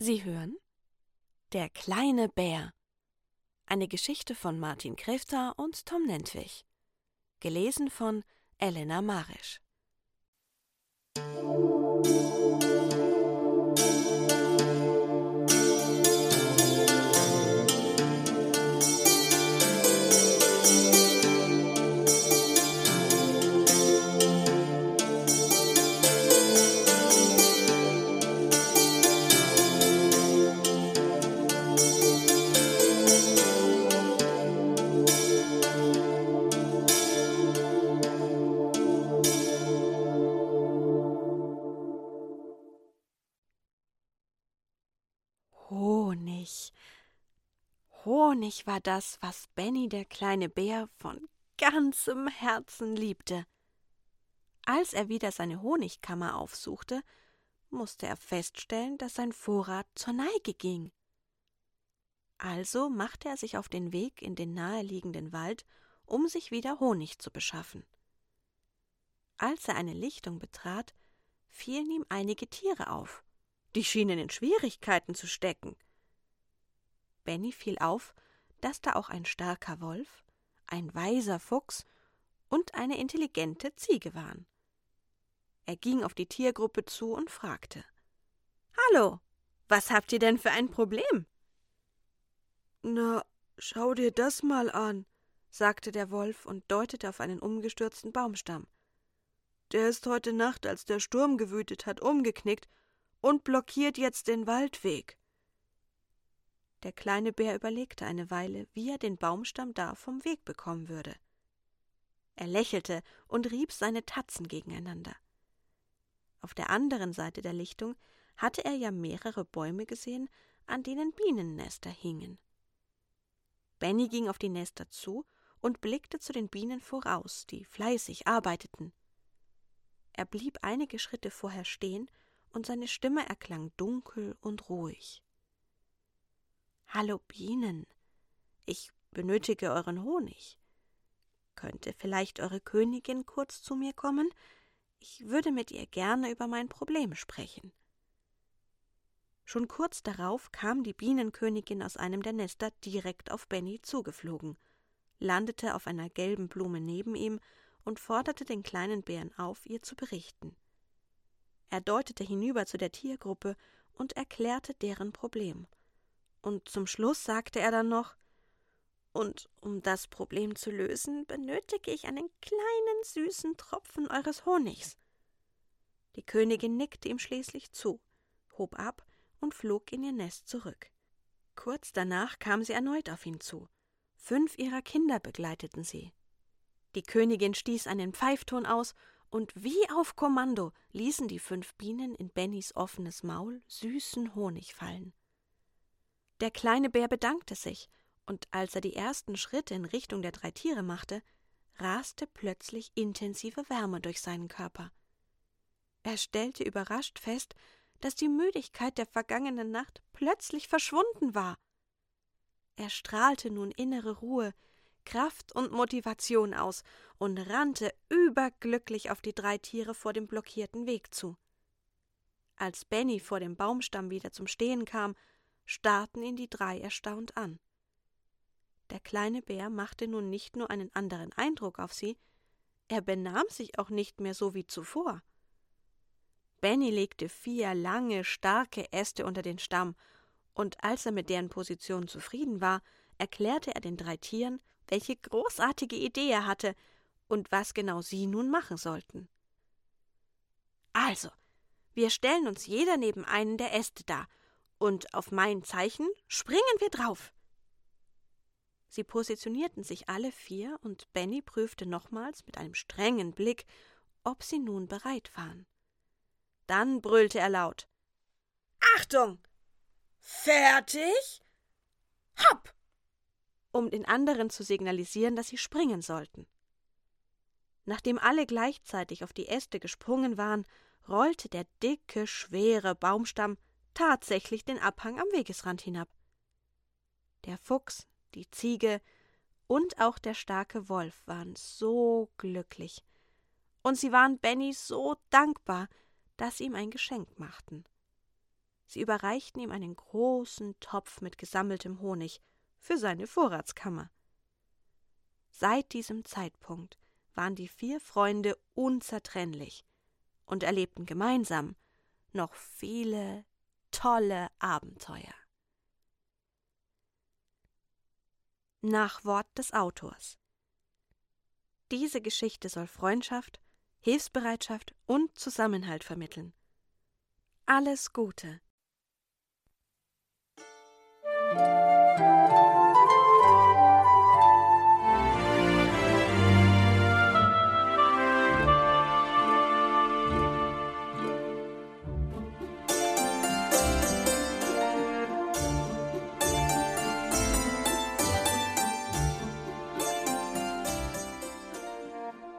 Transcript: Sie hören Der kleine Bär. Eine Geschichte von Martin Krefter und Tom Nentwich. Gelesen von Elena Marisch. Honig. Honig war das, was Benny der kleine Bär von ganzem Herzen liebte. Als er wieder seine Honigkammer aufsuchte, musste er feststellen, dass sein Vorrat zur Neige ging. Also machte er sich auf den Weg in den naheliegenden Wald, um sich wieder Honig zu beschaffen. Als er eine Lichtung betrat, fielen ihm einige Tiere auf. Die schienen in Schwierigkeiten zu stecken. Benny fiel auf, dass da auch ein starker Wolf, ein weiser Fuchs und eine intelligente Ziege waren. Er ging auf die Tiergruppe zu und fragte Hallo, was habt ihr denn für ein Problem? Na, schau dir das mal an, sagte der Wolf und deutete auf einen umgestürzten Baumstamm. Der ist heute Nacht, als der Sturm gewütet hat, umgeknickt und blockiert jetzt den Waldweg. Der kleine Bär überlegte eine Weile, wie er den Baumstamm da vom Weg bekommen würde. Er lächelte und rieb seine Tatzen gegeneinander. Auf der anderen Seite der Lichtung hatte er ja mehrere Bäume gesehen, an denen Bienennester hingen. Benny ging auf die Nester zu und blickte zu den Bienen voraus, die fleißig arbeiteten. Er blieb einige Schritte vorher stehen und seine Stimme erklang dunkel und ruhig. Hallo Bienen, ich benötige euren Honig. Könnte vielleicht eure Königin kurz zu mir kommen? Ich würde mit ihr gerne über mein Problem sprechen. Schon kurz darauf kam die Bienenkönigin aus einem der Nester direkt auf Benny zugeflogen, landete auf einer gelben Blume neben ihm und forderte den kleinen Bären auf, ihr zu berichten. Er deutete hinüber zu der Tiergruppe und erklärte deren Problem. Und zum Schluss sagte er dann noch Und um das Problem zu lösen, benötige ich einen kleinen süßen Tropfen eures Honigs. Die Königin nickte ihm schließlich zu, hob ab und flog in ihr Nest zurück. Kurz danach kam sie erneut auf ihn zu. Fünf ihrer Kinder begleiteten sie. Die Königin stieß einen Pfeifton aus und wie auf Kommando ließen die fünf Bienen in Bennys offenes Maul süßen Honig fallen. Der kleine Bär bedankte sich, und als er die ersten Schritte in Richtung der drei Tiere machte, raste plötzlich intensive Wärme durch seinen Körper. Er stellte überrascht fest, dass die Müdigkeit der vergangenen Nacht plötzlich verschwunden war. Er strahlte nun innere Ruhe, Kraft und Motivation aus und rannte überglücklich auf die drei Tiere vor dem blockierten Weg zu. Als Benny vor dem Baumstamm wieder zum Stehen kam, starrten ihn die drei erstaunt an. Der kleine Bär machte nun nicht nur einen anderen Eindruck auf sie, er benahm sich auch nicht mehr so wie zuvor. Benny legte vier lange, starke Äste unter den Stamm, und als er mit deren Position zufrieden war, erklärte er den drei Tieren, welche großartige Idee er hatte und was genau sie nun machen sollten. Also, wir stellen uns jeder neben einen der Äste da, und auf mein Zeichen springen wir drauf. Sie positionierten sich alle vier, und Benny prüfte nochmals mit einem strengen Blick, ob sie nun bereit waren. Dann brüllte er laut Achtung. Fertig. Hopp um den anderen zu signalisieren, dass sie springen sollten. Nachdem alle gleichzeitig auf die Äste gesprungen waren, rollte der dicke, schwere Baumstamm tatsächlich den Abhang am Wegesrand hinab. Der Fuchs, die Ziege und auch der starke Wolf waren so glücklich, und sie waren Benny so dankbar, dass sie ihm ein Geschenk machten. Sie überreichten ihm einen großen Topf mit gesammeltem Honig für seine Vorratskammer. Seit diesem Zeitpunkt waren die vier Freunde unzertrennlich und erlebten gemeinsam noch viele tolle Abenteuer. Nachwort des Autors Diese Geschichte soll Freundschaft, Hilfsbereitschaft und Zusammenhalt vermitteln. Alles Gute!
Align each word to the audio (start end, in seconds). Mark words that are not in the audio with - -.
Sie 0.00 0.22
hören 0.22 0.56
Der 1.52 1.68
kleine 1.70 2.28
Bär. 2.28 2.72
Eine 3.66 3.88
Geschichte 3.88 4.36
von 4.36 4.60
Martin 4.60 4.94
Krefter 4.94 5.54
und 5.56 5.86
Tom 5.86 6.06
Nentwich. 6.06 6.64
Gelesen 7.40 7.90
von 7.90 8.22
Elena 8.58 9.02
Marisch. 9.02 9.60
Honig. 45.70 46.72
Honig 48.04 48.66
war 48.66 48.80
das, 48.80 49.18
was 49.20 49.48
Benny 49.48 49.88
der 49.88 50.04
kleine 50.04 50.48
Bär 50.48 50.88
von 50.98 51.28
ganzem 51.58 52.28
Herzen 52.28 52.96
liebte. 52.96 53.44
Als 54.64 54.94
er 54.94 55.08
wieder 55.08 55.30
seine 55.30 55.60
Honigkammer 55.60 56.36
aufsuchte, 56.36 57.02
musste 57.70 58.06
er 58.06 58.16
feststellen, 58.16 58.96
dass 58.96 59.14
sein 59.14 59.32
Vorrat 59.32 59.86
zur 59.94 60.14
Neige 60.14 60.54
ging. 60.54 60.90
Also 62.38 62.88
machte 62.88 63.28
er 63.28 63.36
sich 63.36 63.58
auf 63.58 63.68
den 63.68 63.92
Weg 63.92 64.22
in 64.22 64.36
den 64.36 64.54
naheliegenden 64.54 65.32
Wald, 65.32 65.66
um 66.06 66.28
sich 66.28 66.50
wieder 66.50 66.80
Honig 66.80 67.18
zu 67.18 67.30
beschaffen. 67.30 67.84
Als 69.36 69.68
er 69.68 69.74
eine 69.74 69.94
Lichtung 69.94 70.38
betrat, 70.38 70.94
fielen 71.46 71.90
ihm 71.90 72.06
einige 72.08 72.48
Tiere 72.48 72.90
auf. 72.90 73.22
Die 73.74 73.84
schienen 73.84 74.18
in 74.18 74.30
Schwierigkeiten 74.30 75.14
zu 75.14 75.26
stecken. 75.26 75.76
Benny 77.24 77.52
fiel 77.52 77.78
auf, 77.78 78.14
dass 78.60 78.80
da 78.80 78.94
auch 78.94 79.10
ein 79.10 79.24
starker 79.24 79.80
Wolf, 79.80 80.24
ein 80.66 80.94
weiser 80.94 81.38
Fuchs 81.38 81.84
und 82.48 82.74
eine 82.74 82.98
intelligente 82.98 83.74
Ziege 83.76 84.14
waren. 84.14 84.46
Er 85.66 85.76
ging 85.76 86.02
auf 86.02 86.14
die 86.14 86.26
Tiergruppe 86.26 86.84
zu 86.86 87.12
und 87.12 87.30
fragte 87.30 87.84
Hallo, 88.90 89.20
was 89.68 89.90
habt 89.90 90.12
ihr 90.12 90.18
denn 90.18 90.38
für 90.38 90.50
ein 90.50 90.70
Problem? 90.70 91.26
Na, 92.82 93.22
schau 93.58 93.92
dir 93.92 94.10
das 94.10 94.42
mal 94.42 94.70
an, 94.70 95.04
sagte 95.50 95.92
der 95.92 96.10
Wolf 96.10 96.46
und 96.46 96.64
deutete 96.70 97.08
auf 97.08 97.20
einen 97.20 97.38
umgestürzten 97.38 98.12
Baumstamm. 98.12 98.66
Der 99.72 99.88
ist 99.88 100.06
heute 100.06 100.32
Nacht, 100.32 100.66
als 100.66 100.86
der 100.86 101.00
Sturm 101.00 101.36
gewütet 101.36 101.84
hat, 101.84 102.00
umgeknickt 102.00 102.68
und 103.20 103.44
blockiert 103.44 103.98
jetzt 103.98 104.28
den 104.28 104.46
Waldweg. 104.46 105.18
Der 106.84 106.92
kleine 106.92 107.32
Bär 107.32 107.56
überlegte 107.56 108.06
eine 108.06 108.30
Weile, 108.30 108.68
wie 108.72 108.90
er 108.90 108.98
den 108.98 109.16
Baumstamm 109.18 109.74
da 109.74 109.94
vom 109.94 110.24
Weg 110.24 110.44
bekommen 110.44 110.88
würde. 110.88 111.14
Er 112.36 112.46
lächelte 112.46 113.02
und 113.26 113.50
rieb 113.50 113.72
seine 113.72 114.06
Tatzen 114.06 114.46
gegeneinander. 114.46 115.16
Auf 116.40 116.54
der 116.54 116.70
anderen 116.70 117.12
Seite 117.12 117.42
der 117.42 117.52
Lichtung 117.52 117.96
hatte 118.36 118.64
er 118.64 118.74
ja 118.74 118.92
mehrere 118.92 119.44
Bäume 119.44 119.86
gesehen, 119.86 120.30
an 120.66 120.84
denen 120.84 121.12
Bienennester 121.12 121.90
hingen. 121.90 122.38
Benny 123.80 124.06
ging 124.06 124.28
auf 124.28 124.38
die 124.38 124.48
Nester 124.48 124.88
zu 124.90 125.26
und 125.60 125.80
blickte 125.80 126.20
zu 126.20 126.32
den 126.32 126.48
Bienen 126.48 126.80
voraus, 126.80 127.46
die 127.46 127.64
fleißig 127.64 128.28
arbeiteten. 128.28 128.92
Er 130.12 130.24
blieb 130.24 130.58
einige 130.62 131.00
Schritte 131.00 131.32
vorher 131.32 131.64
stehen 131.64 132.08
und 132.52 132.66
seine 132.66 132.88
Stimme 132.88 133.28
erklang 133.28 133.72
dunkel 133.76 134.36
und 134.40 134.68
ruhig. 134.68 135.22
Hallo 136.88 137.20
Bienen, 137.28 137.86
ich 138.64 138.90
benötige 139.10 139.72
euren 139.72 140.02
Honig. 140.02 140.58
Könnte 141.54 141.92
vielleicht 141.98 142.40
eure 142.40 142.60
Königin 142.60 143.26
kurz 143.26 143.62
zu 143.62 143.74
mir 143.74 143.92
kommen? 143.92 144.30
Ich 145.00 145.26
würde 145.26 145.52
mit 145.52 145.70
ihr 145.70 145.86
gerne 145.86 146.30
über 146.30 146.46
mein 146.46 146.68
Problem 146.68 147.14
sprechen. 147.14 147.72
Schon 149.44 149.66
kurz 149.66 150.02
darauf 150.02 150.52
kam 150.52 150.82
die 150.84 150.92
Bienenkönigin 150.92 151.82
aus 151.82 151.96
einem 151.96 152.22
der 152.22 152.34
Nester 152.34 152.70
direkt 152.84 153.30
auf 153.30 153.48
Benny 153.48 153.80
zugeflogen, 153.80 154.58
landete 155.18 155.74
auf 155.74 155.86
einer 155.86 156.10
gelben 156.10 156.48
Blume 156.48 156.80
neben 156.80 157.14
ihm 157.14 157.40
und 157.84 157.98
forderte 157.98 158.44
den 158.44 158.62
kleinen 158.62 159.02
Bären 159.02 159.32
auf, 159.38 159.64
ihr 159.64 159.82
zu 159.82 159.96
berichten. 159.96 160.54
Er 161.70 161.80
deutete 161.80 162.24
hinüber 162.24 162.66
zu 162.66 162.78
der 162.78 162.92
Tiergruppe 162.92 163.56
und 163.92 164.14
erklärte 164.14 164.74
deren 164.74 165.12
Problem. 165.12 165.66
Und 166.40 166.68
zum 166.68 166.86
Schluss 166.86 167.24
sagte 167.24 167.60
er 167.60 167.70
dann 167.70 167.88
noch 167.88 168.16
Und 169.12 169.50
um 169.60 169.82
das 169.82 170.06
Problem 170.06 170.56
zu 170.56 170.70
lösen, 170.70 171.26
benötige 171.26 171.90
ich 171.90 172.06
einen 172.06 172.30
kleinen 172.40 173.04
süßen 173.04 173.56
Tropfen 173.56 174.08
eures 174.08 174.46
Honigs. 174.46 174.96
Die 176.16 176.24
Königin 176.24 176.76
nickte 176.76 177.08
ihm 177.08 177.18
schließlich 177.18 177.72
zu, 177.72 178.00
hob 178.56 178.78
ab 178.78 179.04
und 179.40 179.54
flog 179.54 179.92
in 179.92 180.02
ihr 180.02 180.12
Nest 180.12 180.48
zurück. 180.48 180.90
Kurz 181.54 181.92
danach 181.92 182.38
kam 182.38 182.62
sie 182.62 182.72
erneut 182.72 183.10
auf 183.10 183.26
ihn 183.26 183.40
zu. 183.40 183.68
Fünf 184.14 184.58
ihrer 184.58 184.82
Kinder 184.82 185.20
begleiteten 185.20 185.84
sie. 185.84 186.12
Die 186.94 187.02
Königin 187.02 187.54
stieß 187.54 187.86
einen 187.86 188.12
Pfeifton 188.12 188.66
aus 188.66 188.94
und 189.30 189.52
wie 189.56 189.88
auf 189.90 190.16
Kommando 190.16 190.72
ließen 190.92 191.28
die 191.28 191.38
fünf 191.38 191.74
Bienen 191.74 192.14
in 192.14 192.30
Bennys 192.30 192.74
offenes 192.74 193.22
Maul 193.22 193.62
süßen 193.66 194.34
Honig 194.34 194.74
fallen. 194.74 195.12
Der 196.40 196.50
kleine 196.50 196.88
Bär 196.90 197.08
bedankte 197.08 197.54
sich, 197.54 197.88
und 198.26 198.46
als 198.50 198.74
er 198.74 198.80
die 198.80 198.94
ersten 198.94 199.36
Schritte 199.36 199.74
in 199.74 199.84
Richtung 199.84 200.22
der 200.22 200.32
drei 200.32 200.50
Tiere 200.50 200.82
machte, 200.82 201.22
raste 201.76 202.26
plötzlich 202.26 202.92
intensive 202.94 203.68
Wärme 203.68 204.00
durch 204.00 204.20
seinen 204.20 204.48
Körper. 204.48 204.92
Er 206.02 206.16
stellte 206.16 206.64
überrascht 206.64 207.18
fest, 207.18 207.54
dass 208.00 208.14
die 208.14 208.28
Müdigkeit 208.28 208.98
der 208.98 209.06
vergangenen 209.06 209.70
Nacht 209.70 210.02
plötzlich 210.12 210.68
verschwunden 210.68 211.34
war. 211.34 211.58
Er 212.76 212.90
strahlte 212.90 213.50
nun 213.50 213.72
innere 213.72 214.18
Ruhe, 214.18 214.54
Kraft 215.08 215.52
und 215.52 215.72
Motivation 215.72 216.52
aus 216.52 216.82
und 217.16 217.38
rannte 217.38 217.94
überglücklich 218.10 219.10
auf 219.10 219.22
die 219.22 219.34
drei 219.34 219.56
Tiere 219.56 219.94
vor 219.94 220.12
dem 220.12 220.26
blockierten 220.26 220.86
Weg 220.86 221.14
zu. 221.14 221.38
Als 222.56 222.84
Benny 222.84 223.18
vor 223.18 223.40
dem 223.40 223.56
Baumstamm 223.56 224.10
wieder 224.10 224.32
zum 224.32 224.46
Stehen 224.46 224.84
kam, 224.84 225.16
starrten 225.64 226.22
ihn 226.22 226.36
die 226.36 226.50
drei 226.50 226.78
erstaunt 226.78 227.38
an. 227.38 227.58
Der 228.90 229.00
kleine 229.00 229.40
Bär 229.40 229.70
machte 229.70 230.08
nun 230.08 230.28
nicht 230.28 230.56
nur 230.56 230.70
einen 230.70 230.94
anderen 230.94 231.32
Eindruck 231.32 231.78
auf 231.78 231.94
sie, 231.94 232.18
er 232.88 233.00
benahm 233.00 233.46
sich 233.48 233.78
auch 233.78 233.88
nicht 233.88 234.20
mehr 234.20 234.34
so 234.34 234.52
wie 234.52 234.66
zuvor. 234.66 235.22
Benny 236.60 236.90
legte 236.90 237.30
vier 237.30 237.72
lange, 237.74 238.24
starke 238.24 238.92
Äste 238.92 239.24
unter 239.24 239.40
den 239.40 239.58
Stamm, 239.58 239.96
und 240.52 240.84
als 240.84 241.06
er 241.06 241.12
mit 241.12 241.30
deren 241.30 241.48
Position 241.48 242.08
zufrieden 242.08 242.60
war, 242.60 242.82
erklärte 243.16 243.74
er 243.74 243.80
den 243.80 243.96
drei 243.96 244.18
Tieren, 244.18 244.60
welche 244.88 245.16
großartige 245.16 245.96
Idee 245.96 246.30
er 246.30 246.46
hatte 246.46 246.74
und 247.28 247.50
was 247.52 247.74
genau 247.74 248.00
sie 248.00 248.26
nun 248.26 248.50
machen 248.50 248.76
sollten. 248.76 249.28
Also, 250.92 251.30
wir 251.94 252.10
stellen 252.10 252.48
uns 252.48 252.66
jeder 252.66 252.96
neben 252.96 253.24
einen 253.24 253.58
der 253.58 253.74
Äste 253.74 254.04
da, 254.04 254.26
und 254.78 255.12
auf 255.14 255.32
mein 255.32 255.64
Zeichen 255.64 256.08
springen 256.28 256.60
wir 256.78 256.90
drauf. 256.90 257.32
Sie 258.88 259.04
positionierten 259.04 259.84
sich 259.84 260.08
alle 260.08 260.32
vier, 260.32 260.78
und 260.82 261.12
Benny 261.12 261.42
prüfte 261.42 261.86
nochmals 261.86 262.46
mit 262.46 262.58
einem 262.58 262.74
strengen 262.74 263.32
Blick, 263.32 263.66
ob 264.24 264.42
sie 264.42 264.58
nun 264.58 264.88
bereit 264.88 265.30
waren. 265.36 265.66
Dann 266.66 267.00
brüllte 267.00 267.38
er 267.38 267.48
laut 267.48 267.88
Achtung. 268.96 269.38
Fertig. 270.18 271.42
Hopp 272.38 272.72
um 273.72 273.90
den 273.90 274.04
anderen 274.06 274.50
zu 274.50 274.62
signalisieren, 274.62 275.36
dass 275.36 275.48
sie 275.48 275.58
springen 275.58 276.02
sollten. 276.02 276.46
Nachdem 277.84 278.18
alle 278.18 278.46
gleichzeitig 278.46 279.24
auf 279.24 279.32
die 279.32 279.48
Äste 279.48 279.80
gesprungen 279.80 280.36
waren, 280.36 280.66
rollte 281.08 281.48
der 281.48 281.64
dicke, 281.82 282.26
schwere 282.26 282.94
Baumstamm 282.94 283.56
tatsächlich 283.94 284.64
den 284.64 284.78
Abhang 284.78 285.18
am 285.18 285.26
Wegesrand 285.32 285.80
hinab. 285.80 286.08
Der 287.46 287.58
Fuchs, 287.58 288.06
die 288.34 288.50
Ziege 288.50 289.00
und 289.66 290.00
auch 290.00 290.18
der 290.18 290.34
starke 290.34 290.88
Wolf 290.88 291.22
waren 291.26 291.54
so 291.56 292.30
glücklich, 292.36 293.04
und 293.82 293.96
sie 293.96 294.12
waren 294.12 294.38
Benny 294.38 294.72
so 294.72 295.16
dankbar, 295.30 295.88
dass 296.36 296.58
sie 296.58 296.64
ihm 296.64 296.74
ein 296.74 296.90
Geschenk 296.90 297.38
machten. 297.38 297.84
Sie 298.86 299.00
überreichten 299.00 299.60
ihm 299.60 299.70
einen 299.70 299.94
großen 299.96 300.78
Topf 300.80 301.20
mit 301.20 301.38
gesammeltem 301.38 302.00
Honig 302.00 302.40
für 302.78 302.98
seine 302.98 303.26
Vorratskammer. 303.26 304.10
Seit 305.50 305.92
diesem 305.92 306.24
Zeitpunkt 306.24 306.98
waren 307.34 307.54
die 307.54 307.68
vier 307.68 308.00
Freunde 308.00 308.56
unzertrennlich 308.74 309.84
und 310.46 310.62
erlebten 310.62 311.06
gemeinsam 311.06 311.76
noch 312.32 312.54
viele 312.54 313.44
tolle 313.90 314.48
Abenteuer. 314.58 315.34
Nachwort 318.80 319.46
des 319.58 319.72
Autors 319.72 320.38
Diese 321.90 322.20
Geschichte 322.20 322.68
soll 322.68 322.86
Freundschaft, 322.86 323.60
Hilfsbereitschaft 324.00 324.94
und 325.06 325.36
Zusammenhalt 325.36 326.04
vermitteln. 326.04 326.52
Alles 327.66 328.12
Gute! 328.12 328.60